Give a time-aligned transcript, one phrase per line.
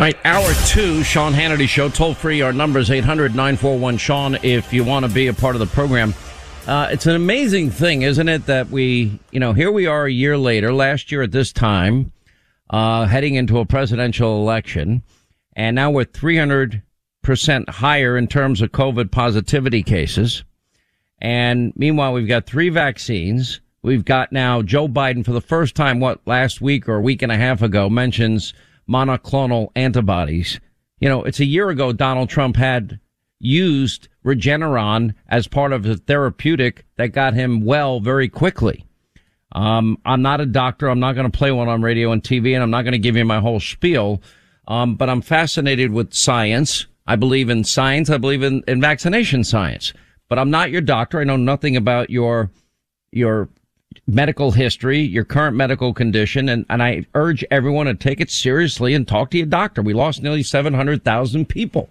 [0.00, 1.90] All right, hour two, Sean Hannity Show.
[1.90, 5.54] Toll free, our number is 800 941 Sean if you want to be a part
[5.54, 6.14] of the program.
[6.66, 10.10] Uh, it's an amazing thing, isn't it, that we, you know, here we are a
[10.10, 12.12] year later, last year at this time,
[12.70, 15.02] uh, heading into a presidential election,
[15.54, 16.80] and now we're 300%
[17.68, 20.44] higher in terms of COVID positivity cases.
[21.20, 23.60] And meanwhile, we've got three vaccines.
[23.82, 27.20] We've got now Joe Biden for the first time, what, last week or a week
[27.20, 28.54] and a half ago, mentions
[28.90, 30.60] monoclonal antibodies.
[30.98, 33.00] You know, it's a year ago Donald Trump had
[33.38, 38.84] used Regeneron as part of a therapeutic that got him well very quickly.
[39.52, 40.88] Um, I'm not a doctor.
[40.88, 42.98] I'm not going to play one on radio and TV, and I'm not going to
[42.98, 44.22] give you my whole spiel.
[44.68, 46.86] Um, but I'm fascinated with science.
[47.06, 48.10] I believe in science.
[48.10, 49.92] I believe in, in vaccination science.
[50.28, 51.18] But I'm not your doctor.
[51.18, 52.50] I know nothing about your
[53.10, 53.48] your
[54.06, 58.94] medical history, your current medical condition, and, and I urge everyone to take it seriously
[58.94, 59.82] and talk to your doctor.
[59.82, 61.90] We lost nearly 700,000 people.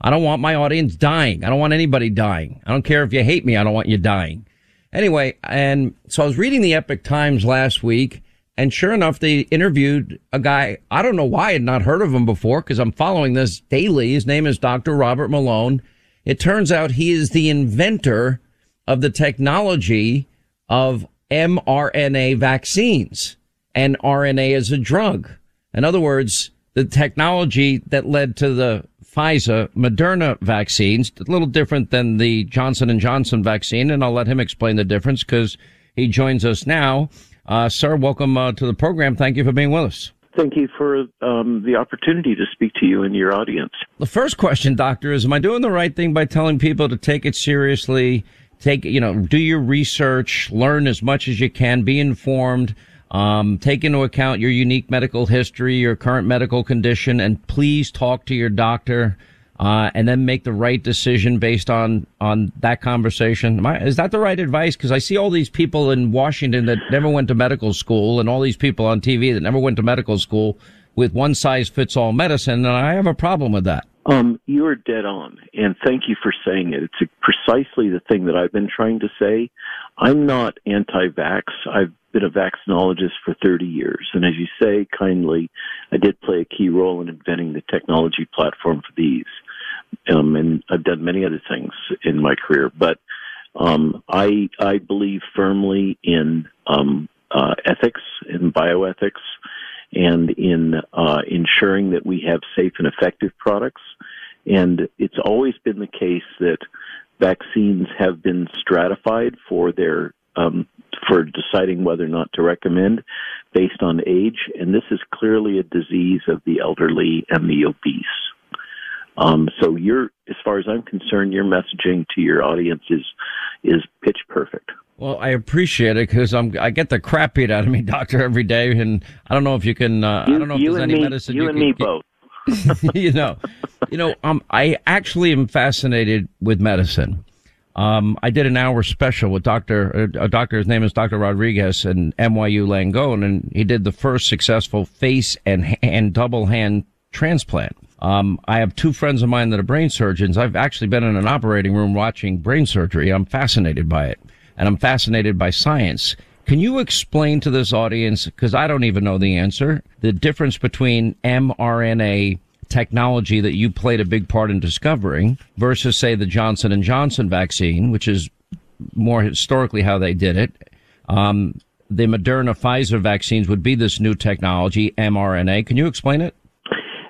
[0.00, 1.44] I don't want my audience dying.
[1.44, 2.60] I don't want anybody dying.
[2.66, 3.56] I don't care if you hate me.
[3.56, 4.46] I don't want you dying.
[4.92, 8.22] Anyway, and so I was reading the Epoch Times last week,
[8.56, 10.78] and sure enough, they interviewed a guy.
[10.90, 13.60] I don't know why I had not heard of him before because I'm following this
[13.60, 14.12] daily.
[14.12, 14.94] His name is Dr.
[14.94, 15.82] Robert Malone.
[16.24, 18.40] It turns out he is the inventor
[18.86, 20.28] of the technology
[20.68, 23.36] of mRNA vaccines
[23.74, 25.30] and RNA as a drug.
[25.72, 31.90] In other words, the technology that led to the Pfizer Moderna vaccines, a little different
[31.90, 35.56] than the Johnson and Johnson vaccine, and I'll let him explain the difference because
[35.94, 37.10] he joins us now.
[37.46, 39.14] Uh, sir, welcome uh, to the program.
[39.16, 40.12] Thank you for being with us.
[40.36, 43.70] Thank you for um, the opportunity to speak to you and your audience.
[43.98, 46.96] The first question, doctor, is: Am I doing the right thing by telling people to
[46.96, 48.24] take it seriously?
[48.64, 52.74] Take, you know, do your research, learn as much as you can, be informed,
[53.10, 58.24] um, take into account your unique medical history, your current medical condition, and please talk
[58.26, 59.16] to your doctor.
[59.60, 63.64] Uh, and then make the right decision based on on that conversation.
[63.64, 64.74] I, is that the right advice?
[64.74, 68.28] Because I see all these people in Washington that never went to medical school, and
[68.28, 70.58] all these people on TV that never went to medical school
[70.96, 73.86] with one size fits all medicine, and I have a problem with that.
[74.06, 76.82] Um, you are dead on, and thank you for saying it.
[76.82, 79.50] It's precisely the thing that I've been trying to say.
[79.96, 81.42] I'm not anti-vax.
[81.70, 85.50] I've been a vaccinologist for 30 years, and as you say kindly,
[85.90, 89.24] I did play a key role in inventing the technology platform for these.
[90.08, 91.72] Um, and I've done many other things
[92.02, 92.98] in my career, but
[93.54, 99.22] um, I I believe firmly in um, uh, ethics and bioethics
[99.94, 103.82] and in uh, ensuring that we have safe and effective products.
[104.46, 106.58] And it's always been the case that
[107.20, 110.66] vaccines have been stratified for their um,
[111.08, 113.02] for deciding whether or not to recommend
[113.52, 118.04] based on age, and this is clearly a disease of the elderly and the obese.
[119.16, 123.04] Um, so, your, as far as I'm concerned, your messaging to your audience is
[123.62, 124.70] is pitch perfect.
[124.96, 128.22] Well, I appreciate it because I'm I get the crap beat out of me, doctor,
[128.22, 130.04] every day, and I don't know if you can.
[130.04, 131.72] Uh, you, I don't know if there's any me, medicine you, you and can, me
[131.72, 132.02] both.
[132.94, 133.36] you know,
[133.90, 137.24] you know, um, I actually am fascinated with medicine.
[137.76, 140.58] Um, I did an hour special with Doctor, a doctor.
[140.58, 145.36] His name is Doctor Rodriguez in NYU Langone, and he did the first successful face
[145.44, 147.76] and hand double hand transplant.
[147.98, 150.38] Um, I have two friends of mine that are brain surgeons.
[150.38, 153.10] I've actually been in an operating room watching brain surgery.
[153.10, 154.20] I'm fascinated by it
[154.56, 156.16] and I'm fascinated by science.
[156.46, 160.58] Can you explain to this audience, because I don't even know the answer, the difference
[160.58, 162.38] between mRNA
[162.68, 167.30] technology that you played a big part in discovering versus, say, the Johnson and Johnson
[167.30, 168.28] vaccine, which is
[168.94, 170.52] more historically how they did it.
[171.08, 171.60] Um,
[171.90, 175.66] the Moderna Pfizer vaccines would be this new technology, mRNA.
[175.66, 176.34] Can you explain it?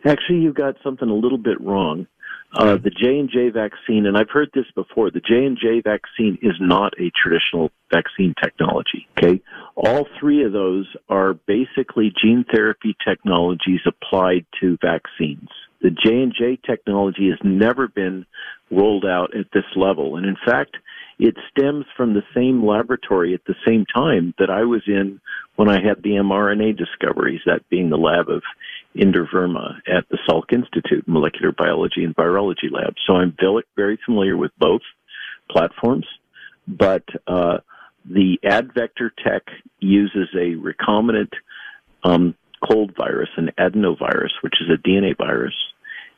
[0.04, 2.06] Actually, you got something a little bit wrong.
[2.54, 5.10] Uh, the J and J vaccine, and I've heard this before.
[5.10, 9.09] The J and J vaccine is not a traditional vaccine technology.
[9.19, 9.42] Okay,
[9.75, 15.48] all three of those are basically gene therapy technologies applied to vaccines.
[15.82, 18.24] The J and J technology has never been
[18.71, 20.77] rolled out at this level, and in fact,
[21.18, 25.21] it stems from the same laboratory at the same time that I was in
[25.57, 28.42] when I had the mRNA discoveries, that being the lab of
[28.97, 32.95] Inder Verma at the Salk Institute, Molecular Biology and Virology Lab.
[33.07, 33.37] So I'm
[33.77, 34.83] very familiar with both
[35.51, 36.07] platforms,
[36.67, 37.59] but uh,
[38.05, 39.43] the AdVector tech
[39.81, 41.33] uses a recombinant
[42.05, 42.35] um,
[42.67, 45.55] cold virus, an adenovirus, which is a DNA virus,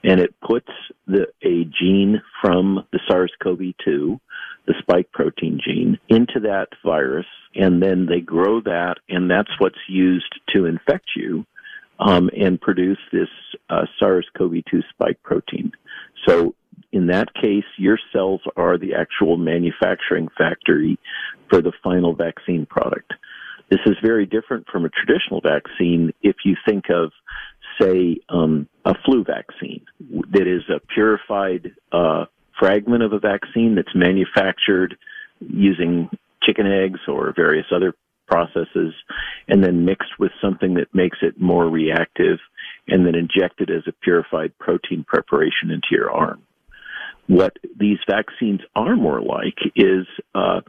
[0.04, 0.68] and it puts
[1.06, 4.20] the, a gene from the SARS-CoV-2,
[4.66, 9.78] the spike protein gene, into that virus, and then they grow that, and that's what's
[9.88, 11.46] used to infect you
[11.98, 13.28] um, and produce this
[13.70, 15.72] uh, SARS-CoV-2 spike protein.
[16.26, 16.54] So
[16.92, 20.98] in that case, your cells are the actual manufacturing factory
[21.50, 23.12] for the final vaccine product.
[23.70, 27.10] This is very different from a traditional vaccine if you think of,
[27.80, 29.84] say, um, a flu vaccine
[30.32, 32.26] that is a purified uh,
[32.58, 34.96] fragment of a vaccine that's manufactured
[35.40, 36.08] using
[36.42, 37.94] chicken eggs or various other
[38.26, 38.94] processes
[39.48, 42.38] and then mixed with something that makes it more reactive
[42.88, 46.42] and then injected as a purified protein preparation into your arm.
[47.26, 50.60] What these vaccines are more like is uh,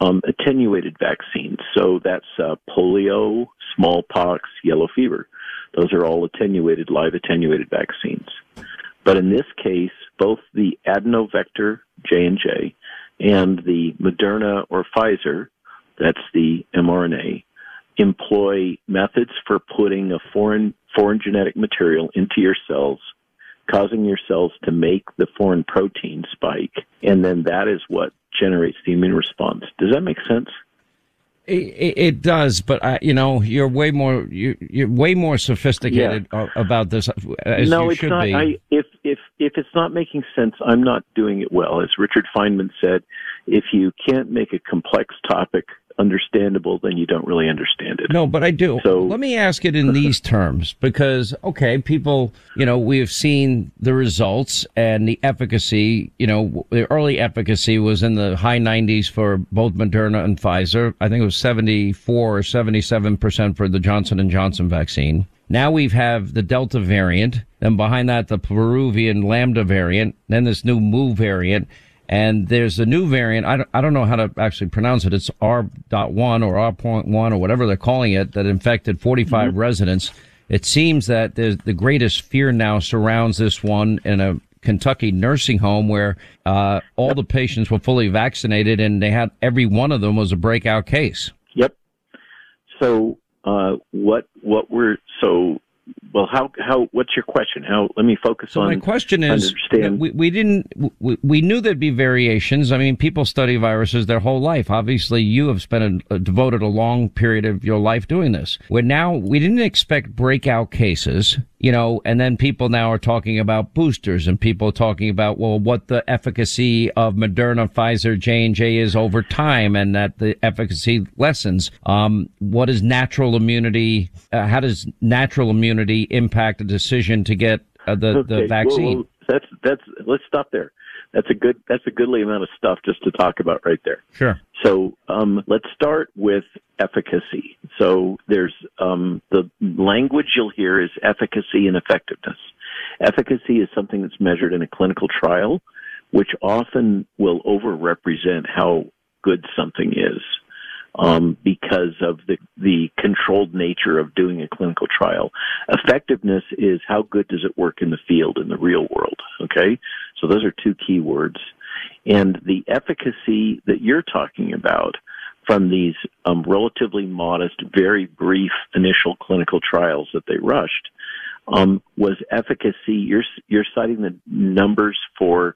[0.00, 1.58] um, attenuated vaccines.
[1.76, 3.46] So that's uh, polio,
[3.76, 5.28] smallpox, yellow fever.
[5.76, 8.28] Those are all attenuated, live attenuated vaccines.
[9.04, 11.80] But in this case, both the adenovector
[12.10, 12.74] J&J
[13.20, 15.48] and the Moderna or Pfizer,
[15.98, 17.44] that's the mRNA,
[17.96, 23.00] employ methods for putting a foreign foreign genetic material into your cells,
[23.70, 28.76] causing your cells to make the foreign protein spike, and then that is what generates
[28.86, 29.64] the immune response.
[29.78, 30.48] Does that make sense?
[31.46, 36.26] It, it does, but uh, you know you're way more you, are way more sophisticated
[36.32, 36.46] yeah.
[36.56, 37.10] about this.
[37.44, 38.26] As no, it's not.
[38.26, 41.82] I, if if if it's not making sense, I'm not doing it well.
[41.82, 43.02] As Richard Feynman said,
[43.46, 45.66] if you can't make a complex topic
[45.98, 48.12] understandable, then you don't really understand it.
[48.12, 48.80] No, but I do.
[48.82, 53.12] So let me ask it in these terms because, okay, people, you know, we have
[53.12, 58.58] seen the results and the efficacy, you know, the early efficacy was in the high
[58.58, 60.94] 90s for both Moderna and Pfizer.
[61.00, 65.26] I think it was 74 or 77% for the Johnson and Johnson vaccine.
[65.48, 70.44] Now we have have the Delta variant, then behind that the Peruvian Lambda variant, then
[70.44, 71.68] this new Mu variant.
[72.08, 73.46] And there's a new variant.
[73.46, 75.14] I don't, I don't know how to actually pronounce it.
[75.14, 79.58] It's R.1 or R.1 or whatever they're calling it that infected 45 mm-hmm.
[79.58, 80.12] residents.
[80.48, 85.88] It seems that the greatest fear now surrounds this one in a Kentucky nursing home
[85.88, 87.16] where uh, all yep.
[87.16, 90.86] the patients were fully vaccinated and they had every one of them was a breakout
[90.86, 91.30] case.
[91.54, 91.76] Yep.
[92.80, 95.60] So uh, what what we're so
[96.14, 97.64] well, how how what's your question?
[97.64, 98.68] How let me focus so on.
[98.68, 102.70] My question is, we, we didn't we, we knew there'd be variations.
[102.70, 104.70] I mean, people study viruses their whole life.
[104.70, 108.58] Obviously, you have spent a, a, devoted a long period of your life doing this.
[108.68, 113.38] Where now we didn't expect breakout cases you know, and then people now are talking
[113.38, 118.94] about boosters and people talking about, well, what the efficacy of Moderna, Pfizer, J&J is
[118.94, 121.70] over time and that the efficacy lessens.
[121.86, 124.10] Um, what is natural immunity?
[124.30, 128.42] Uh, how does natural immunity impact a decision to get uh, the, okay.
[128.42, 128.84] the vaccine?
[128.84, 130.70] Well, well, that's, that's, let's stop there
[131.14, 134.02] that's a good that's a goodly amount of stuff just to talk about right there.
[134.12, 134.40] Sure.
[134.64, 136.44] So um, let's start with
[136.78, 137.56] efficacy.
[137.78, 142.38] So there's um, the language you'll hear is efficacy and effectiveness.
[143.00, 145.62] Efficacy is something that's measured in a clinical trial,
[146.10, 148.86] which often will overrepresent how
[149.22, 150.20] good something is
[150.96, 155.30] um, because of the the controlled nature of doing a clinical trial.
[155.68, 159.18] Effectiveness is how good does it work in the field in the real world.
[159.40, 159.78] Okay,
[160.20, 161.36] so those are two key words,
[162.06, 164.94] and the efficacy that you're talking about
[165.46, 165.94] from these
[166.24, 170.88] um, relatively modest, very brief initial clinical trials that they rushed
[171.48, 172.94] um, was efficacy.
[172.94, 175.54] You're you're citing the numbers for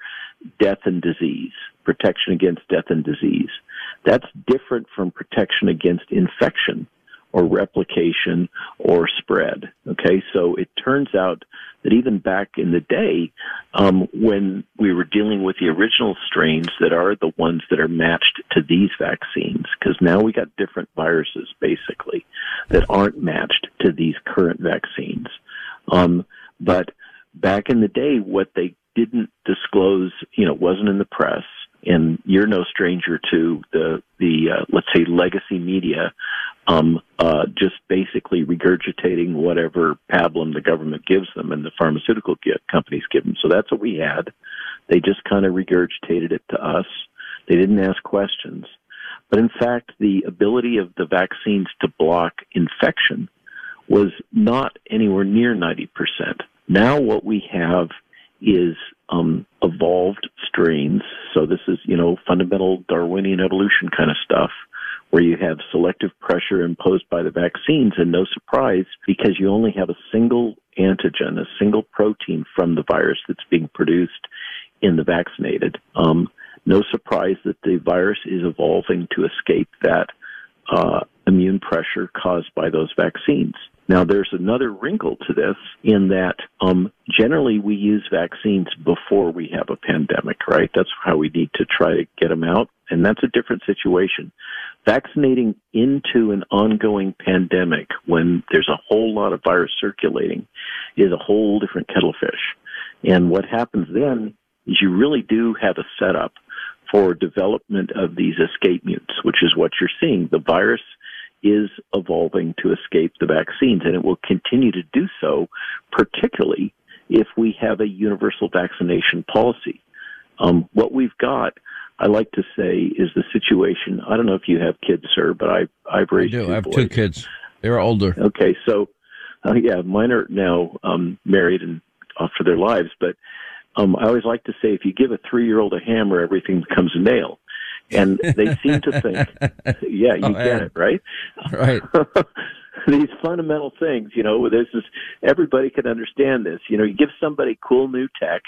[0.61, 1.53] death and disease,
[1.85, 3.51] protection against death and disease.
[4.05, 6.87] That's different from protection against infection
[7.33, 9.73] or replication or spread.
[9.87, 11.45] Okay, so it turns out
[11.83, 13.33] that even back in the day,
[13.75, 17.89] um, when we were dealing with the original strains that are the ones that are
[17.89, 22.25] matched to these vaccines, because now we got different viruses basically
[22.71, 25.27] that aren't matched to these current vaccines.
[25.91, 26.25] Um,
[26.61, 26.91] but
[27.35, 31.45] back in the day, what they didn't disclose, you know, wasn't in the press
[31.85, 36.13] and you're no stranger to the the uh, let's say legacy media,
[36.67, 42.37] um, uh, just basically regurgitating whatever pablum the government gives them and the pharmaceutical
[42.71, 43.37] companies give them.
[43.41, 44.33] So that's what we had.
[44.89, 46.87] They just kind of regurgitated it to us.
[47.49, 48.67] They didn't ask questions.
[49.31, 53.29] But in fact, the ability of the vaccines to block infection
[53.89, 55.89] was not anywhere near 90%.
[56.69, 57.89] Now what we have
[58.41, 58.77] is
[59.09, 61.03] um, evolved strains.
[61.35, 64.51] So this is, you know, fundamental Darwinian evolution kind of stuff
[65.11, 69.73] where you have selective pressure imposed by the vaccines and no surprise because you only
[69.77, 74.29] have a single antigen, a single protein from the virus that's being produced
[74.83, 75.79] in the vaccinated.
[75.97, 76.29] Um,
[76.67, 80.09] no surprise that the virus is evolving to escape that
[80.71, 83.55] uh, immune pressure caused by those vaccines.
[83.89, 89.51] Now, there's another wrinkle to this in that um, generally we use vaccines before we
[89.57, 90.71] have a pandemic, right?
[90.75, 92.69] That's how we need to try to get them out.
[92.91, 94.31] And that's a different situation.
[94.87, 100.47] Vaccinating into an ongoing pandemic when there's a whole lot of virus circulating
[100.97, 102.57] is a whole different kettle fish.
[103.05, 104.35] And what happens then
[104.67, 106.33] is you really do have a setup
[106.91, 110.29] for development of these escape mutants, which is what you're seeing.
[110.31, 110.81] The virus
[111.43, 115.49] is evolving to escape the vaccines, and it will continue to do so,
[115.93, 116.75] particularly
[117.09, 119.81] if we have a universal vaccination policy.
[120.39, 121.55] Um, what we've got,
[121.99, 124.01] I like to say, is the situation.
[124.07, 126.35] I don't know if you have kids, sir, but I, I've raised.
[126.35, 126.47] I do.
[126.47, 126.75] Two I have boys.
[126.75, 127.29] two kids.
[127.61, 128.15] They're older.
[128.17, 128.89] Okay, so
[129.45, 131.81] uh, yeah, mine are now um, married and
[132.19, 132.91] off for their lives.
[133.01, 133.17] But
[133.77, 136.93] um, I always like to say, if you give a three-year-old a hammer, everything becomes
[136.95, 137.39] a nail.
[137.91, 139.29] And they seem to think,
[139.83, 140.63] yeah, you Oh, get yeah.
[140.65, 141.01] it, right?
[141.53, 141.83] Right.
[142.87, 144.85] These fundamental things, you know, this is
[145.23, 146.61] everybody can understand this.
[146.69, 148.43] You know, you give somebody cool new tech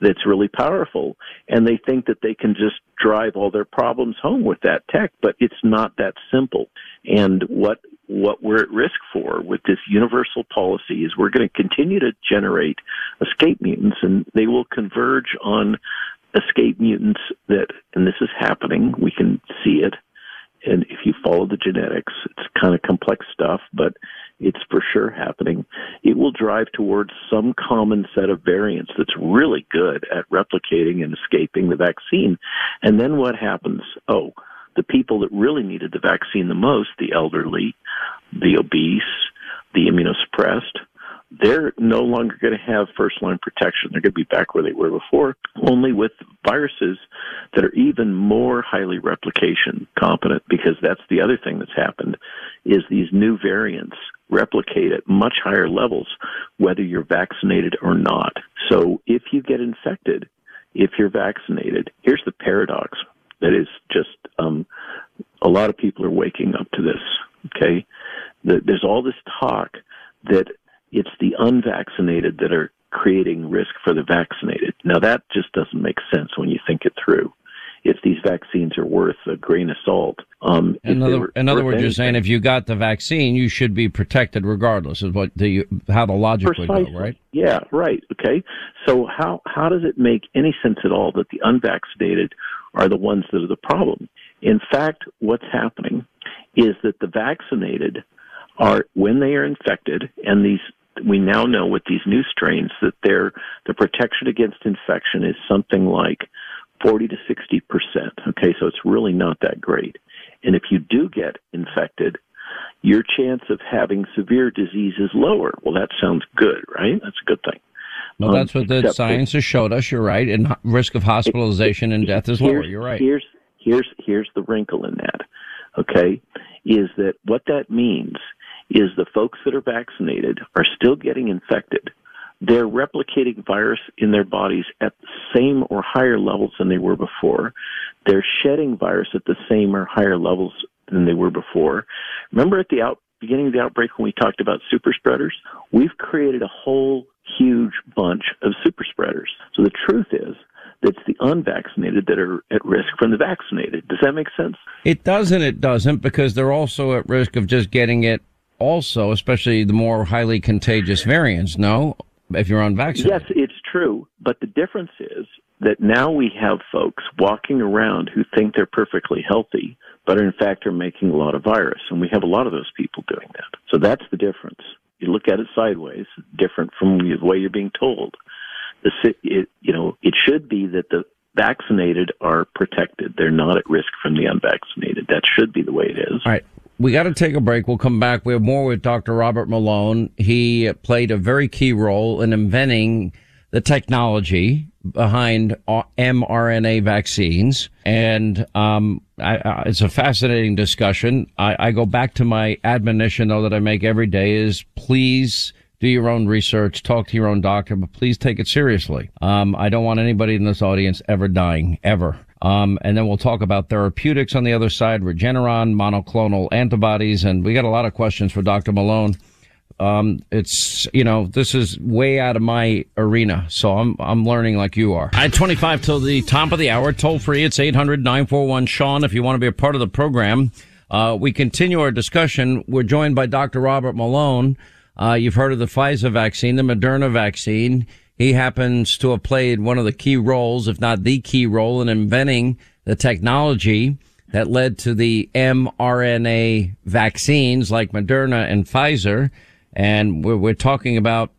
[0.00, 1.16] that's really powerful,
[1.48, 5.12] and they think that they can just drive all their problems home with that tech,
[5.22, 6.66] but it's not that simple.
[7.04, 11.54] And what what we're at risk for with this universal policy is we're going to
[11.54, 12.78] continue to generate
[13.22, 15.78] escape mutants, and they will converge on
[16.34, 18.94] escape mutants that, and this is happening.
[18.98, 19.94] We can see it
[20.64, 23.94] and if you follow the genetics, it's kind of complex stuff, but
[24.38, 25.64] it's for sure happening.
[26.02, 31.14] It will drive towards some common set of variants that's really good at replicating and
[31.14, 32.38] escaping the vaccine.
[32.82, 33.82] And then what happens?
[34.06, 34.32] Oh,
[34.76, 37.74] the people that really needed the vaccine the most, the elderly,
[38.32, 39.02] the obese,
[39.74, 40.78] the immunosuppressed,
[41.40, 43.90] they're no longer going to have first line protection.
[43.90, 45.36] They're going to be back where they were before,
[45.66, 46.12] only with
[46.46, 46.98] viruses
[47.54, 52.16] that are even more highly replication competent because that's the other thing that's happened
[52.64, 53.96] is these new variants
[54.30, 56.08] replicate at much higher levels
[56.58, 58.32] whether you're vaccinated or not.
[58.70, 60.28] So if you get infected,
[60.74, 62.98] if you're vaccinated, here's the paradox
[63.40, 64.08] that is just
[64.38, 64.66] um,
[65.42, 67.02] a lot of people are waking up to this.
[67.56, 67.84] Okay,
[68.44, 69.72] there's all this talk
[70.24, 70.46] that
[70.92, 74.74] it's the unvaccinated that are creating risk for the vaccinated.
[74.84, 77.32] Now that just doesn't make sense when you think it through.
[77.84, 81.64] If these vaccines are worth a grain of salt, um, In other, were in other
[81.64, 85.02] words, you're saying if you got the vaccine, you should be protected regardless.
[85.02, 87.16] of what the how the logic would go, right?
[87.32, 88.04] Yeah, right.
[88.12, 88.44] Okay.
[88.86, 92.34] So how how does it make any sense at all that the unvaccinated
[92.74, 94.08] are the ones that are the problem?
[94.42, 96.06] In fact, what's happening
[96.54, 98.04] is that the vaccinated
[98.58, 100.60] are when they are infected, and these
[101.06, 103.32] we now know with these new strains that their
[103.66, 106.28] the protection against infection is something like
[106.82, 108.12] 40 to 60 percent.
[108.28, 109.96] Okay, so it's really not that great.
[110.42, 112.16] And if you do get infected,
[112.82, 115.52] your chance of having severe disease is lower.
[115.62, 117.00] Well, that sounds good, right?
[117.02, 117.60] That's a good thing.
[118.18, 119.90] Well, Um, that's what the science has showed us.
[119.90, 122.64] You're right, and risk of hospitalization and death is lower.
[122.64, 123.00] You're right.
[123.00, 123.24] Here's
[123.58, 125.20] here's here's the wrinkle in that.
[125.78, 126.20] Okay,
[126.64, 128.16] is that what that means
[128.74, 131.90] is the folks that are vaccinated are still getting infected.
[132.40, 136.96] They're replicating virus in their bodies at the same or higher levels than they were
[136.96, 137.54] before.
[138.06, 140.52] They're shedding virus at the same or higher levels
[140.90, 141.86] than they were before.
[142.32, 145.34] Remember at the out, beginning of the outbreak when we talked about super spreaders?
[145.70, 147.06] We've created a whole
[147.38, 149.30] huge bunch of super spreaders.
[149.54, 150.34] So the truth is
[150.82, 153.86] it's the unvaccinated that are at risk from the vaccinated.
[153.86, 154.56] Does that make sense?
[154.84, 155.42] It doesn't.
[155.42, 158.20] it doesn't because they're also at risk of just getting it
[158.62, 161.58] also, especially the more highly contagious variants.
[161.58, 161.96] No,
[162.30, 163.22] if you're unvaccinated.
[163.22, 164.06] Yes, it's true.
[164.20, 165.26] But the difference is
[165.60, 169.76] that now we have folks walking around who think they're perfectly healthy,
[170.06, 171.80] but in fact are making a lot of virus.
[171.90, 173.60] And we have a lot of those people doing that.
[173.70, 174.60] So that's the difference.
[174.98, 178.16] You look at it sideways, different from the way you're being told.
[178.82, 181.04] The, it, you know, it should be that the
[181.34, 183.14] vaccinated are protected.
[183.16, 185.06] They're not at risk from the unvaccinated.
[185.08, 186.20] That should be the way it is.
[186.24, 186.44] All right.
[186.78, 187.68] We got to take a break.
[187.68, 188.24] We'll come back.
[188.24, 189.14] We have more with Dr.
[189.14, 190.10] Robert Malone.
[190.16, 193.12] He played a very key role in inventing
[193.50, 197.68] the technology behind uh, mRNA vaccines.
[197.84, 201.30] And um, I, I, it's a fascinating discussion.
[201.38, 205.52] I, I go back to my admonition, though, that I make every day is please
[205.78, 209.10] do your own research, talk to your own doctor, but please take it seriously.
[209.20, 212.18] Um, I don't want anybody in this audience ever dying, ever.
[212.42, 217.44] Um, and then we'll talk about therapeutics on the other side, Regeneron, monoclonal antibodies, and
[217.44, 218.72] we got a lot of questions for Dr.
[218.72, 219.16] Malone.
[219.78, 223.46] Um, it's, you know, this is way out of my arena.
[223.48, 225.10] So I'm, I'm learning like you are.
[225.12, 227.44] At 25 till the top of the hour, toll free.
[227.44, 230.50] It's 800 941 Sean if you want to be a part of the program.
[230.90, 232.64] Uh, we continue our discussion.
[232.66, 233.60] We're joined by Dr.
[233.60, 234.58] Robert Malone.
[235.00, 237.86] Uh, you've heard of the Pfizer vaccine, the Moderna vaccine.
[238.16, 241.80] He happens to have played one of the key roles, if not the key role,
[241.80, 243.96] in inventing the technology
[244.32, 249.30] that led to the mRNA vaccines like Moderna and Pfizer.
[249.74, 251.30] And we're, we're talking about,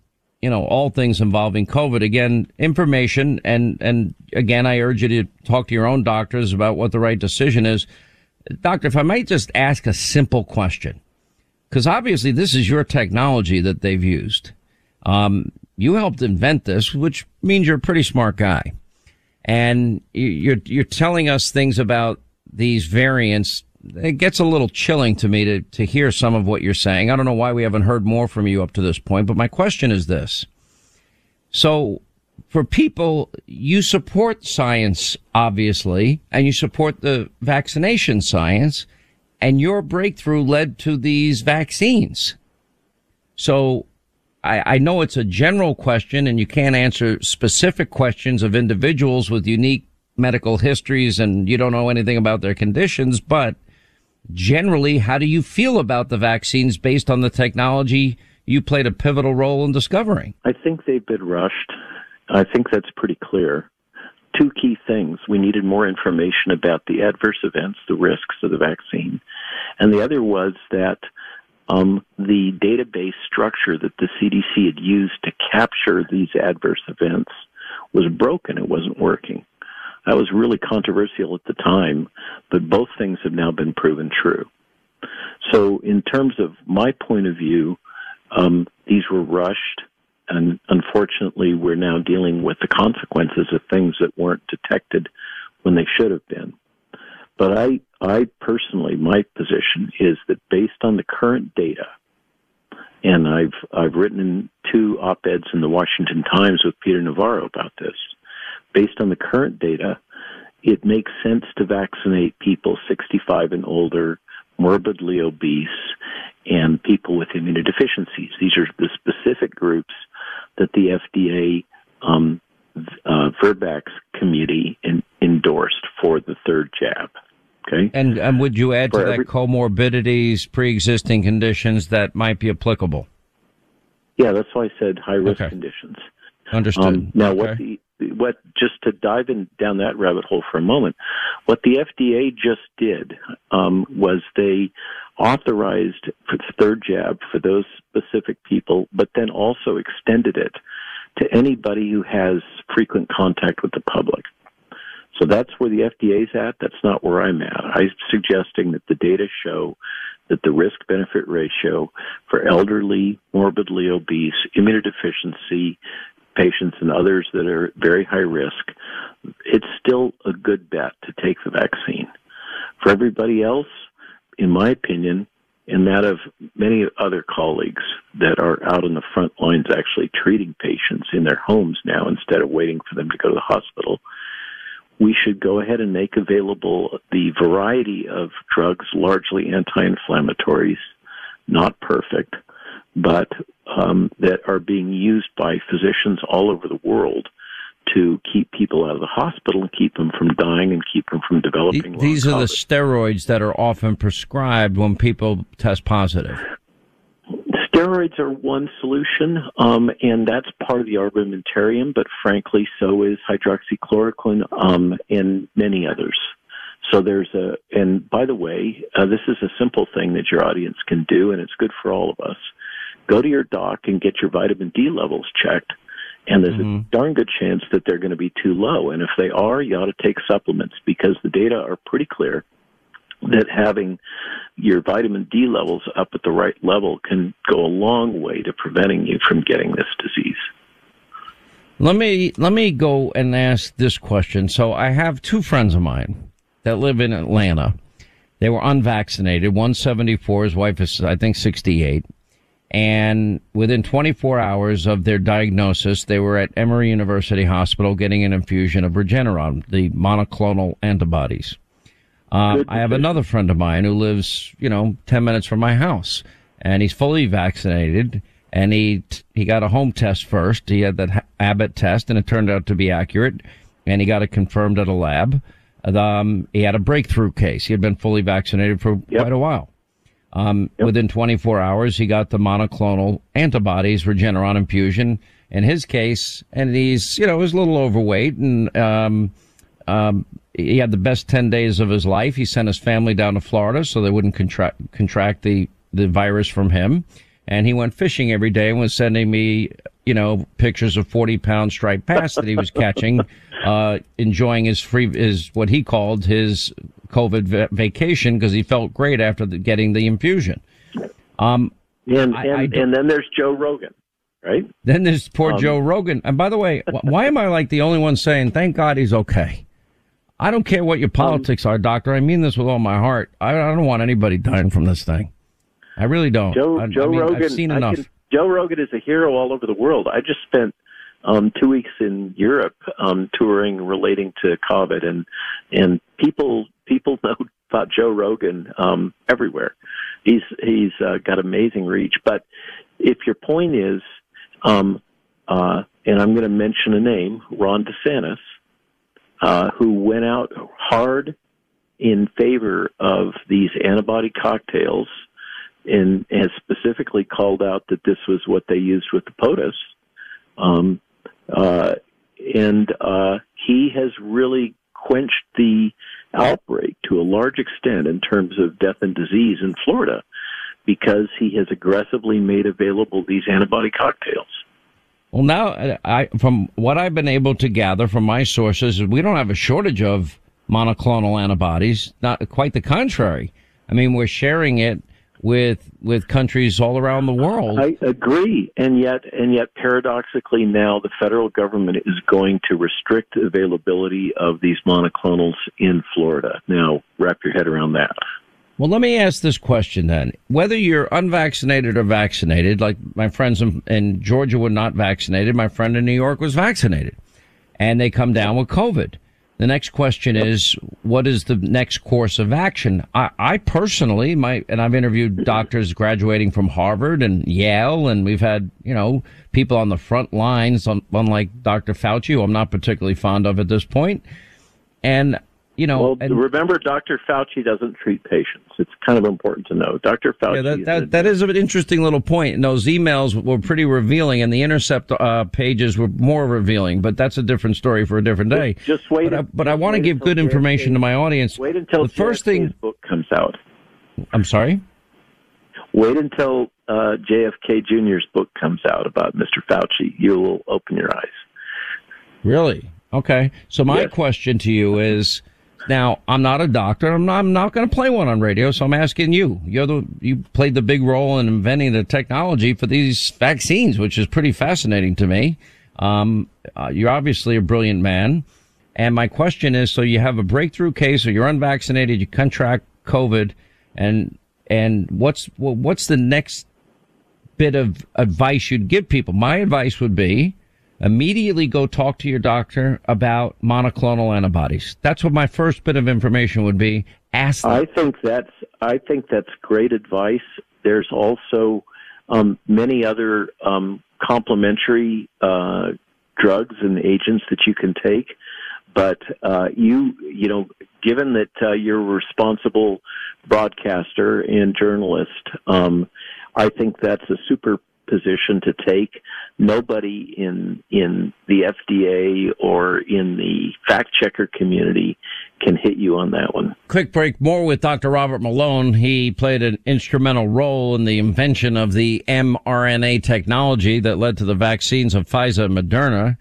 [0.42, 2.04] you know, all things involving COVID.
[2.04, 3.40] Again, information.
[3.44, 7.00] And, and again, I urge you to talk to your own doctors about what the
[7.00, 7.88] right decision is.
[8.62, 11.00] Doctor, if I might just ask a simple question,
[11.70, 14.52] because obviously this is your technology that they've used.
[15.06, 18.74] Um, you helped invent this, which means you're a pretty smart guy.
[19.46, 23.64] And you're, you're telling us things about these variants.
[23.84, 27.10] It gets a little chilling to me to, to hear some of what you're saying.
[27.10, 29.36] I don't know why we haven't heard more from you up to this point, but
[29.36, 30.46] my question is this.
[31.52, 32.02] So
[32.48, 38.86] for people, you support science, obviously, and you support the vaccination science,
[39.42, 42.36] and your breakthrough led to these vaccines.
[43.36, 43.88] So
[44.44, 49.32] I, I know it's a general question and you can't answer specific questions of individuals
[49.32, 53.56] with unique medical histories and you don't know anything about their conditions, but
[54.32, 58.92] generally, how do you feel about the vaccines based on the technology you played a
[58.92, 60.34] pivotal role in discovering?
[60.46, 61.72] I think they've been rushed.
[62.30, 63.70] I think that's pretty clear.
[64.40, 65.20] Two key things.
[65.30, 69.22] We needed more information about the adverse events, the risks of the vaccine.
[69.80, 70.98] And the other was that
[71.70, 77.32] um, the database structure that the CDC had used to capture these adverse events
[77.94, 78.58] was broken.
[78.58, 79.46] It wasn't working.
[80.06, 82.10] That was really controversial at the time,
[82.52, 84.46] but both things have now been proven true.
[85.52, 87.78] So, in terms of my point of view,
[88.32, 89.82] um, these were rushed,
[90.30, 95.08] and unfortunately, we're now dealing with the consequences of things that weren't detected
[95.62, 96.54] when they should have been.
[97.38, 101.88] But I, I personally, my position is that based on the current data,
[103.02, 107.96] and I've I've written two op-eds in the Washington Times with Peter Navarro about this.
[108.74, 110.00] Based on the current data,
[110.64, 114.20] it makes sense to vaccinate people 65 and older,
[114.58, 115.68] morbidly obese,
[116.46, 118.32] and people with immunodeficiencies.
[118.40, 119.94] These are the specific groups
[120.58, 121.64] that the FDA
[122.02, 122.42] um,
[123.06, 123.30] uh,
[124.20, 127.10] committee in, endorsed for the third jab.
[127.68, 127.90] Okay.
[127.94, 132.50] And, and would you add for to every, that comorbidities, pre-existing conditions that might be
[132.50, 133.08] applicable?
[134.18, 135.50] Yeah, that's why I said high risk okay.
[135.50, 135.96] conditions.
[136.52, 136.86] Understood.
[136.86, 137.40] Um, now, okay.
[137.40, 137.80] what the
[138.16, 140.96] what just to dive in down that rabbit hole for a moment,
[141.46, 143.14] what the FDA just did
[143.52, 144.72] um, was they
[145.18, 150.54] authorized for the third jab for those specific people, but then also extended it
[151.20, 152.42] to anybody who has
[152.74, 154.26] frequent contact with the public.
[155.20, 156.56] So that's where the FDA's at.
[156.60, 157.64] That's not where I'm at.
[157.76, 159.78] I'm suggesting that the data show
[160.30, 161.92] that the risk benefit ratio
[162.30, 165.78] for elderly, morbidly obese, immunodeficiency
[166.36, 168.72] patients and others that are very high risk,
[169.46, 172.08] it's still a good bet to take the vaccine.
[172.82, 173.68] For everybody else,
[174.38, 175.28] in my opinion,
[175.68, 176.18] and that of
[176.56, 177.84] many other colleagues
[178.20, 182.42] that are out on the front lines actually treating patients in their homes now instead
[182.42, 184.00] of waiting for them to go to the hospital,
[185.00, 190.78] we should go ahead and make available the variety of drugs, largely anti-inflammatories,
[191.48, 192.36] not perfect,
[192.96, 193.28] but
[193.68, 197.28] um, that are being used by physicians all over the world
[197.94, 201.22] to keep people out of the hospital and keep them from dying and keep them
[201.28, 201.98] from developing.
[201.98, 202.40] These are COVID.
[202.40, 206.40] the steroids that are often prescribed when people test positive.
[207.74, 213.18] Steroids are one solution, um, and that's part of the armamentarium, but frankly, so is
[213.28, 216.18] hydroxychloroquine um, and many others.
[216.92, 220.46] So there's a, and by the way, uh, this is a simple thing that your
[220.46, 222.38] audience can do, and it's good for all of us.
[223.08, 225.74] Go to your doc and get your vitamin D levels checked,
[226.28, 226.88] and there's mm-hmm.
[226.88, 228.92] a darn good chance that they're going to be too low.
[228.92, 232.46] And if they are, you ought to take supplements because the data are pretty clear
[233.32, 234.00] that having
[234.56, 238.54] your vitamin D levels up at the right level can go a long way to
[238.54, 240.38] preventing you from getting this disease.
[241.80, 244.48] Let me let me go and ask this question.
[244.48, 246.32] So I have two friends of mine
[246.64, 247.74] that live in Atlanta.
[248.40, 249.54] They were unvaccinated.
[249.54, 250.44] 174.
[250.44, 252.06] His wife is, I think, 68.
[252.72, 258.34] And within 24 hours of their diagnosis, they were at Emory University Hospital getting an
[258.34, 261.58] infusion of Regeneron, the monoclonal antibodies.
[262.34, 265.76] Uh, I have another friend of mine who lives, you know, 10 minutes from my
[265.76, 266.24] house
[266.62, 269.04] and he's fully vaccinated and he,
[269.36, 270.68] he got a home test first.
[270.68, 273.42] He had that Abbott test and it turned out to be accurate
[273.86, 275.42] and he got it confirmed at a lab.
[275.86, 277.66] Um, he had a breakthrough case.
[277.66, 279.22] He had been fully vaccinated for Yep.
[279.22, 279.70] quite a while.
[280.32, 280.86] Um, Yep.
[280.88, 285.20] within 24 hours, he got the monoclonal antibodies, Regeneron infusion.
[285.52, 289.30] In his case, and he's, you know, was a little overweight and, um,
[289.88, 292.36] um, he had the best 10 days of his life.
[292.36, 296.48] He sent his family down to Florida so they wouldn't contract, contract the, the virus
[296.48, 297.04] from him.
[297.48, 299.70] And he went fishing every day and was sending me,
[300.06, 303.20] you know, pictures of 40 pound striped bass that he was catching,
[303.66, 306.72] uh, enjoying his free, his, what he called his
[307.10, 310.62] COVID va- vacation because he felt great after the, getting the infusion.
[311.40, 311.72] Um,
[312.08, 313.94] And and, I and then there's Joe Rogan,
[314.44, 314.66] right?
[314.84, 316.22] then there's poor Um, Joe Rogan.
[316.24, 319.14] And by the way, why am I like the only one saying, thank God he's
[319.14, 319.66] okay?
[320.40, 322.14] I don't care what your politics are, doctor.
[322.14, 323.32] I mean this with all my heart.
[323.40, 325.32] I, I don't want anybody dying from this thing.
[325.96, 326.54] I really don't.
[326.54, 327.44] Joe I, Joe I mean, Rogan.
[327.44, 327.96] I've seen enough.
[327.96, 330.08] can- Joe Rogan is a hero all over the world.
[330.12, 330.74] I just spent
[331.24, 335.26] um, two weeks in Europe um, touring relating to COVID, and
[335.72, 337.36] and people people know
[337.70, 339.76] about Joe Rogan um, everywhere.
[340.24, 342.16] He's he's uh, got amazing reach.
[342.26, 342.46] But
[343.00, 344.02] if your point is,
[344.64, 345.02] um,
[345.48, 348.38] uh, and I'm going to mention a name, Ron DeSantis,
[349.44, 351.36] uh, who went out hard
[352.00, 355.10] in favor of these antibody cocktails
[355.86, 359.74] and has specifically called out that this was what they used with the POTUS.
[360.58, 361.02] Um,
[361.52, 361.96] uh,
[362.56, 365.90] and uh, he has really quenched the
[366.34, 370.24] outbreak to a large extent in terms of death and disease in Florida
[370.86, 374.48] because he has aggressively made available these antibody cocktails.
[375.34, 379.36] Well, now, I, from what I've been able to gather from my sources, we don't
[379.36, 382.14] have a shortage of monoclonal antibodies.
[382.22, 383.52] Not quite the contrary.
[383.90, 385.02] I mean, we're sharing it
[385.42, 387.80] with with countries all around the world.
[387.80, 393.36] I agree, and yet, and yet, paradoxically, now the federal government is going to restrict
[393.36, 396.62] availability of these monoclonals in Florida.
[396.68, 398.16] Now, wrap your head around that.
[398.78, 400.34] Well, let me ask this question then.
[400.48, 405.68] Whether you're unvaccinated or vaccinated, like my friends in, in Georgia were not vaccinated, my
[405.68, 407.16] friend in New York was vaccinated,
[407.80, 409.16] and they come down with COVID.
[409.60, 413.06] The next question is, what is the next course of action?
[413.14, 418.42] I, I personally, my, and I've interviewed doctors graduating from Harvard and Yale, and we've
[418.42, 421.94] had, you know, people on the front lines, un- unlike Dr.
[421.94, 424.26] Fauci, who I'm not particularly fond of at this point.
[425.04, 425.40] And,
[425.76, 427.20] you know, Well, and, remember, Dr.
[427.28, 428.70] Fauci doesn't treat patients.
[428.78, 429.98] It's kind of important to know.
[430.04, 430.34] Dr.
[430.34, 430.56] Fauci.
[430.58, 432.54] Yeah, that, is that, a- that is an interesting little point.
[432.56, 437.02] And those emails were pretty revealing, and the intercept uh, pages were more revealing.
[437.02, 438.76] But that's a different story for a different day.
[438.86, 439.32] Just wait.
[439.32, 441.58] But I, but I want to give good information JFK to my audience.
[441.58, 442.74] Wait until the first JFK's thing.
[442.82, 443.56] book comes out.
[444.32, 444.80] I'm sorry.
[445.94, 449.62] Wait until uh, JFK Jr.'s book comes out about Mr.
[449.70, 450.14] Fauci.
[450.20, 451.32] You will open your eyes.
[452.44, 452.90] Really?
[453.12, 453.52] Okay.
[453.70, 454.12] So my Yes.
[454.14, 455.42] question to you is.
[455.90, 457.08] Now, I'm not a doctor.
[457.08, 459.60] I'm not, I'm not going to play one on radio, so I'm asking you.
[459.66, 464.18] You're the, you played the big role in inventing the technology for these vaccines, which
[464.18, 465.58] is pretty fascinating to me.
[466.00, 468.44] Um, uh, you're obviously a brilliant man.
[468.96, 472.86] And my question is, so you have a breakthrough case or you're unvaccinated, you contract
[473.06, 473.52] COVID
[473.96, 476.68] and, and what's, what's the next
[477.58, 479.34] bit of advice you'd give people?
[479.34, 480.56] My advice would be,
[481.00, 484.96] immediately go talk to your doctor about monoclonal antibodies.
[485.02, 487.06] That's what my first bit of information would be.
[487.34, 487.72] Ask them.
[487.72, 488.52] I think that's
[488.82, 490.40] I think that's great advice.
[490.84, 491.84] There's also
[492.30, 495.92] um, many other um, complementary uh,
[496.38, 498.28] drugs and agents that you can take,
[498.94, 500.68] but uh, you you know,
[501.02, 503.02] given that uh, you're a responsible
[503.48, 506.08] broadcaster and journalist, um,
[506.56, 509.22] I think that's a super position to take.
[509.58, 515.18] Nobody in in the FDA or in the fact checker community
[515.62, 516.76] can hit you on that one.
[516.88, 517.40] Quick break.
[517.40, 518.10] More with Dr.
[518.10, 518.94] Robert Malone.
[518.94, 524.46] He played an instrumental role in the invention of the mRNA technology that led to
[524.46, 526.38] the vaccines of Pfizer and Moderna.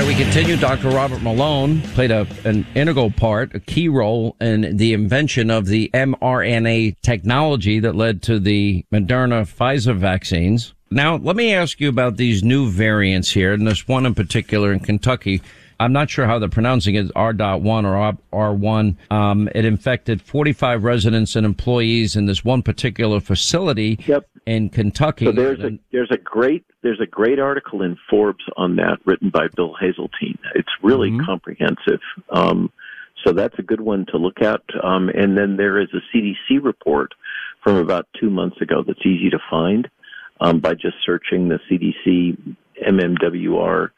[0.00, 0.56] Right, we continue.
[0.56, 0.88] Dr.
[0.88, 5.90] Robert Malone played a, an integral part, a key role in the invention of the
[5.92, 10.74] mRNA technology that led to the Moderna Pfizer vaccines.
[10.90, 14.72] Now, let me ask you about these new variants here, and this one in particular
[14.72, 15.42] in Kentucky.
[15.78, 18.96] I'm not sure how they're pronouncing it, R.1 or R1.
[19.10, 24.26] Um, it infected 45 residents and employees in this one particular facility Yep.
[24.50, 25.26] In Kentucky.
[25.26, 29.30] So there's a there's a great there's a great article in Forbes on that written
[29.30, 30.38] by Bill Haseltine.
[30.56, 31.24] It's really Mhm.
[31.24, 32.00] comprehensive.
[32.30, 32.70] Um,
[33.24, 34.62] So that's a good one to look at.
[34.82, 37.12] Um, and then there is a CDC report
[37.62, 39.88] from about two months ago that's easy to find
[40.40, 42.38] um, by just searching the CDC
[42.88, 43.90] MMWR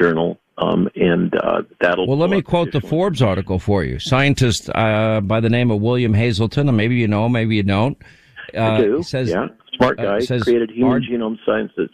[0.00, 0.38] journal.
[0.56, 2.06] Um, and uh, that'll.
[2.06, 3.98] Well, let me quote the Forbes article for you.
[3.98, 7.98] Scientist uh, by the name of William Haseltine, maybe you know, maybe you don't.
[8.56, 9.02] Uh, I do.
[9.02, 9.48] Says, yeah,
[9.80, 10.20] smart uh, guy.
[10.20, 11.90] says created Human Genome Sciences.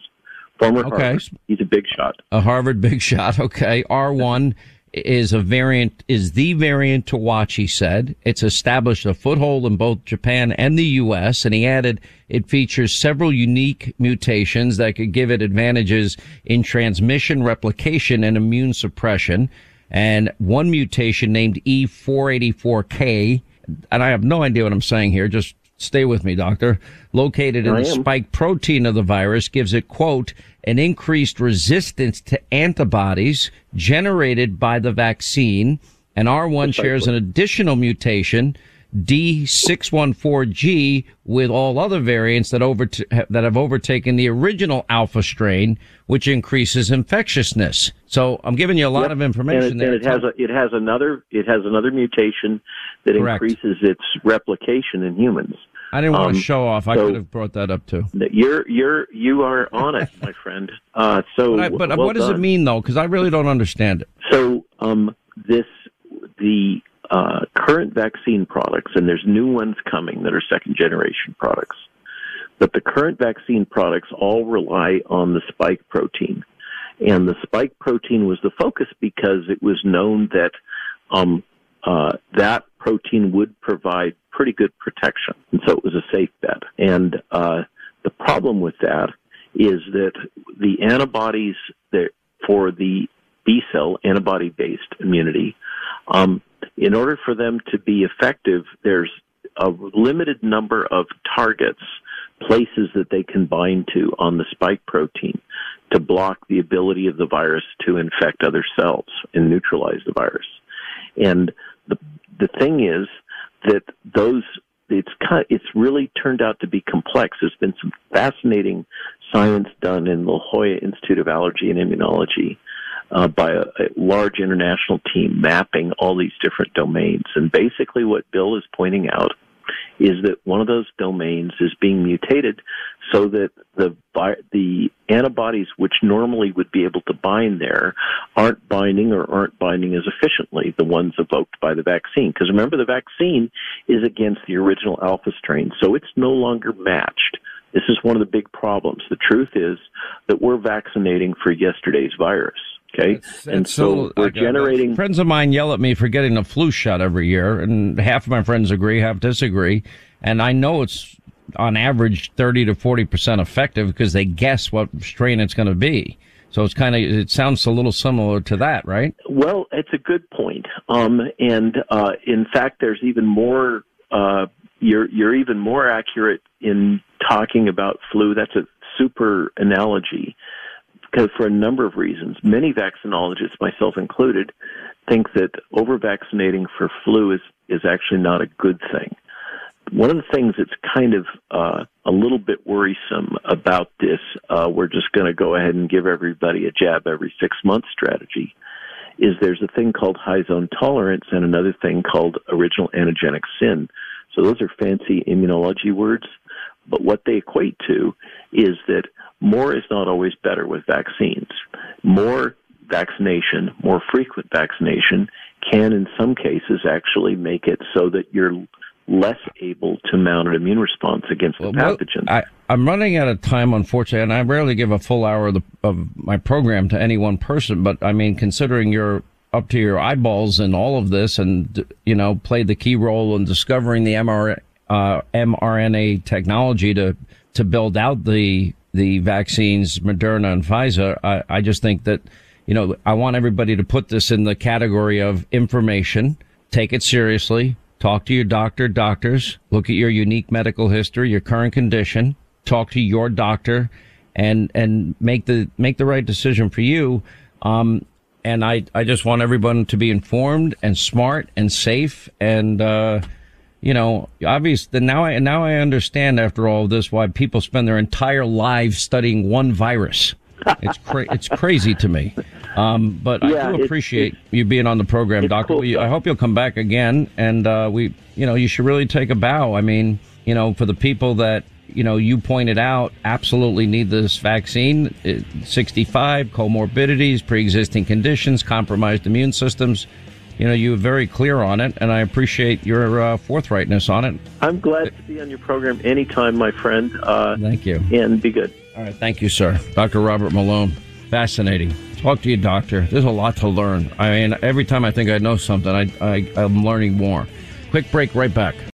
[0.58, 1.02] Former okay.
[1.02, 1.22] Harvard.
[1.46, 2.16] He's a big shot.
[2.32, 3.38] A Harvard big shot.
[3.38, 3.84] Okay.
[3.84, 4.54] R1
[4.92, 8.16] is a variant, is the variant to watch, he said.
[8.24, 11.44] It's established a foothold in both Japan and the U.S.
[11.44, 17.42] And he added it features several unique mutations that could give it advantages in transmission,
[17.42, 19.50] replication, and immune suppression.
[19.90, 23.42] And one mutation named E484K,
[23.90, 26.78] and I have no idea what I'm saying here, just stay with me, doctor,
[27.12, 30.32] located in the spike protein of the virus gives it, quote,
[30.64, 35.78] an increased resistance to antibodies generated by the vaccine.
[36.14, 38.56] And R1 shares an additional mutation,
[38.96, 46.26] D614G, with all other variants that over that have overtaken the original alpha strain, which
[46.26, 47.92] increases infectiousness.
[48.06, 49.10] So I'm giving you a lot yep.
[49.10, 49.92] of information and it, there.
[49.92, 52.62] And it has a, it has another it has another mutation
[53.06, 53.42] that Correct.
[53.42, 55.54] increases its replication in humans.
[55.92, 56.88] I didn't want um, to show off.
[56.88, 58.04] I so could have brought that up too.
[58.12, 60.70] You're you're you are on it, my friend.
[60.94, 62.36] Uh, so, but, I, but well what does done.
[62.36, 62.80] it mean though?
[62.80, 64.08] Because I really don't understand it.
[64.30, 65.14] So, um,
[65.48, 65.64] this
[66.38, 71.76] the uh, current vaccine products, and there's new ones coming that are second generation products.
[72.58, 76.42] But the current vaccine products all rely on the spike protein.
[77.06, 80.52] And the spike protein was the focus because it was known that
[81.10, 81.42] um,
[81.84, 85.34] uh, that protein would provide pretty good protection.
[85.50, 86.62] And so it was a safe bet.
[86.78, 87.62] And uh,
[88.04, 89.08] the problem with that
[89.54, 90.12] is that
[90.60, 91.56] the antibodies
[91.90, 92.10] that
[92.46, 93.08] for the
[93.44, 95.56] B cell antibody based immunity,
[96.06, 96.42] um,
[96.76, 99.10] in order for them to be effective, there's
[99.56, 101.80] a limited number of targets,
[102.46, 105.40] places that they can bind to on the spike protein
[105.92, 110.46] to block the ability of the virus to infect other cells and neutralize the virus.
[111.16, 111.50] And
[111.88, 111.96] the
[112.38, 113.08] the thing is
[113.64, 113.82] that
[114.14, 114.42] those
[114.88, 117.36] it's kind it's really turned out to be complex.
[117.40, 118.86] There's been some fascinating
[119.32, 122.56] science done in La Jolla Institute of Allergy and Immunology
[123.10, 127.24] uh, by a, a, large international team mapping all these different domains.
[127.34, 129.32] And basically, what Bill is pointing out
[129.98, 132.60] is that one of those domains is being mutated
[133.12, 133.96] so that the
[134.52, 137.94] the antibodies which normally would be able to bind there
[138.34, 142.30] aren't binding or aren't binding as efficiently the ones evoked by the vaccine.
[142.32, 143.50] Because remember the vaccine
[143.88, 147.38] is against the original alpha strain so it's no longer matched.
[147.72, 149.02] This is one of the big problems.
[149.10, 149.78] The truth is
[150.28, 152.54] that we're vaccinating for yesterday's virus
[152.94, 154.94] Okay, and so, so we're generating.
[154.94, 158.24] Friends of mine yell at me for getting a flu shot every year, and half
[158.24, 159.82] of my friends agree, half disagree.
[160.22, 161.16] And I know it's
[161.56, 165.74] on average 30 to 40 percent effective because they guess what strain it's going to
[165.74, 166.18] be.
[166.50, 169.14] So it's kind of it sounds a little similar to that, right?
[169.28, 170.66] Well, it's a good point.
[170.88, 173.84] Um, and uh, in fact, there's even more.
[174.10, 174.46] Uh,
[174.80, 178.34] you're you're even more accurate in talking about flu.
[178.34, 180.36] That's a super analogy
[181.10, 184.52] because for a number of reasons, many vaccinologists, myself included,
[185.08, 189.14] think that over vaccinating for flu is, is actually not a good thing.
[189.92, 194.18] One of the things that's kind of uh, a little bit worrisome about this,
[194.50, 197.86] uh, we're just going to go ahead and give everybody a jab every six months
[197.92, 198.54] strategy,
[199.18, 203.88] is there's a thing called high zone tolerance and another thing called original antigenic sin.
[204.34, 206.26] So those are fancy immunology words,
[206.88, 208.14] but what they equate to
[208.52, 209.04] is that
[209.40, 211.48] more is not always better with vaccines.
[212.02, 212.56] More
[212.88, 215.28] vaccination, more frequent vaccination
[215.70, 218.66] can in some cases actually make it so that you're
[219.08, 222.28] less able to mount an immune response against the well, pathogen.
[222.28, 225.54] I, am running out of time, unfortunately, and I rarely give a full hour of,
[225.54, 227.82] the, of my program to any one person.
[227.82, 229.22] But I mean, considering you're
[229.52, 233.36] up to your eyeballs in all of this, and you know, played the key role
[233.36, 237.16] in discovering the MR, uh, mRNA technology to
[237.54, 242.22] to build out the the vaccines, Moderna and Pfizer, I, I just think that,
[242.66, 246.36] you know, I want everybody to put this in the category of information,
[246.70, 251.40] take it seriously, talk to your doctor, doctors, look at your unique medical history, your
[251.40, 253.90] current condition, talk to your doctor
[254.34, 257.22] and, and make the, make the right decision for you.
[257.62, 258.04] Um,
[258.44, 263.20] and I, I just want everyone to be informed and smart and safe and, uh,
[263.86, 267.86] you know, obviously now I now I understand after all of this why people spend
[267.86, 270.34] their entire lives studying one virus.
[270.82, 272.34] It's cra- it's crazy to me.
[272.74, 275.74] Um, but Yeah, I do appreciate it's- you being on the program, Doctor.
[275.74, 279.06] cool I hope you'll come back again, and uh, we, you know, you should really
[279.06, 279.74] take a bow.
[279.76, 284.10] I mean, you know, for the people that you know you pointed out absolutely need
[284.10, 285.14] this vaccine.
[285.22, 290.08] It- 65 comorbidities, pre-existing conditions, compromised immune systems.
[290.58, 294.24] You know, you were very clear on it, and I appreciate your uh, forthrightness on
[294.24, 294.40] it.
[294.62, 297.12] I'm glad to be on your program anytime, my friend.
[297.22, 298.02] Uh, Thank you.
[298.12, 298.72] and be good.
[298.96, 299.78] All right, thank you, sir.
[299.94, 300.20] Dr.
[300.20, 300.92] Robert Malone.
[301.30, 301.92] Fascinating.
[302.16, 303.02] Talk to you, doctor.
[303.02, 304.10] There's a lot to learn.
[304.18, 307.46] I mean, every time I think I know something, I, I, I'm learning more.
[307.90, 308.76] Quick break, right back.